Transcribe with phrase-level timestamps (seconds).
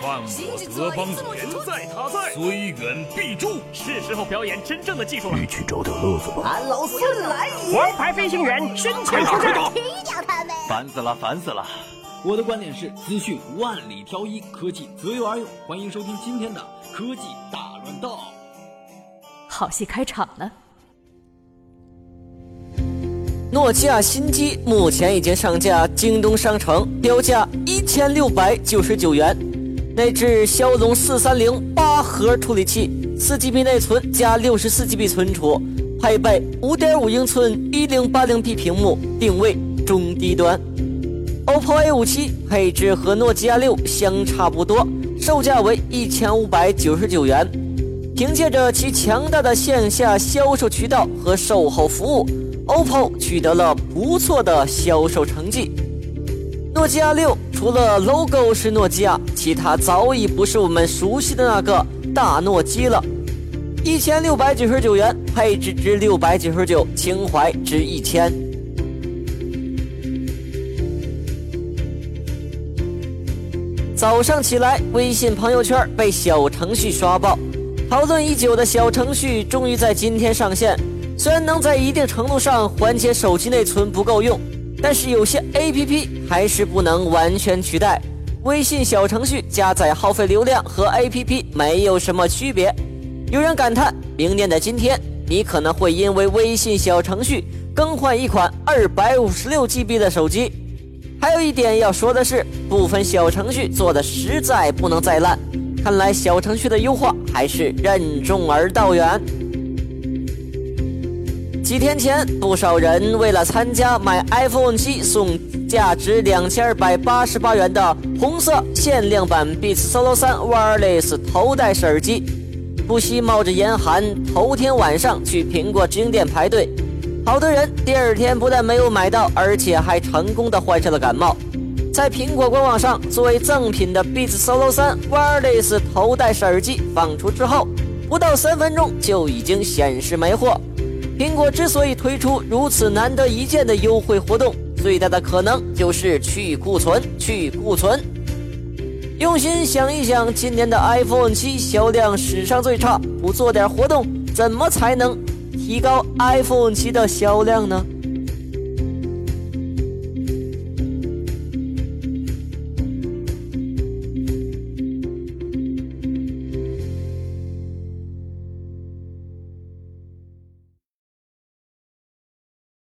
[0.00, 3.60] 犯我德邦人在他在，虽远必诛。
[3.72, 5.38] 是时候表演真正的技术了。
[5.38, 6.42] 一起找点乐子吧。
[6.44, 7.76] 俺老孙来也！
[7.76, 10.56] 王牌飞行员身前出战，踢掉他们！
[10.68, 11.66] 烦死了，烦死了！
[12.24, 15.46] 我的观点是：资讯万里挑一，科技择优而用。
[15.66, 16.60] 欢迎收听今天的
[16.94, 17.22] 科技
[17.52, 18.18] 大乱斗。
[19.48, 20.50] 好戏开场了。
[23.52, 29.36] 诺基亚新机目前已经上架京东商城，标价一千六百九十九元。
[30.00, 35.60] 内置骁龙四三零八核处理器，四 GB 内存加六十四 GB 存储，
[36.00, 40.58] 配备五点五英寸一零八零 P 屏幕，定位中低端。
[41.44, 44.88] OPPO A 五七配置和诺基亚六相差不多，
[45.20, 47.46] 售价为一千五百九十九元。
[48.16, 52.26] 凭借着其强大的线下销售渠道和售后服务。
[52.66, 55.70] OPPO 取得了不错的销售成绩。
[56.74, 63.04] 诺基亚六除了 logo 是诺基亚，其他早已不是我们熟悉的那个大诺基了。
[63.84, 68.32] 一千六百九十九元，配置值六百九十九，情怀值一千。
[73.94, 77.38] 早上起来，微信朋友圈被小程序刷爆，
[77.90, 80.74] 讨论已久的小程序终于在今天上线。
[81.18, 84.40] 虽然能在一定程度上缓解手机内存不够用，
[84.82, 88.00] 但是有些 APP 还是不能完全取代。
[88.44, 92.74] 微信小程序加载耗费流量和 APP 没有什么区别。
[93.30, 100.50] 有人感叹，明年的今天，你可能会因为微信小程序更换一款二百五十六 GB 的手机。
[101.20, 105.38] 还有一点要说的是，部分小程序做的实在不能再烂。
[105.84, 109.20] 看来小程序的优化还是任重而道远。
[111.70, 122.24] 几天前，不少人为了参加买 iPhone 七送价值两千二百八十八元的红色限量版 Beats Solo 3 Wireless 头戴式耳机，
[122.88, 124.02] 不惜冒着严寒，
[124.34, 126.68] 头天晚上去苹果直营店排队。
[127.24, 131.36] 好多人第二天不但没有买到，而且还成功的患上了感冒。
[131.94, 137.68] 在苹果官网上，作为赠品的 Beats Solo 3 Wireless 头戴式耳机放出之后，
[138.08, 140.60] 不到三分钟就已经显示没货。
[141.20, 146.98] 苹果之所以推出如此难得一见的优惠活动，最大的可能就是去库存。
[147.18, 148.02] 去库存。
[149.18, 155.14] 用心想一想，今年的 iPhone 七销量史上最差，不做点活动，怎么才能
[155.52, 157.84] 提高 iPhone 七的销量呢？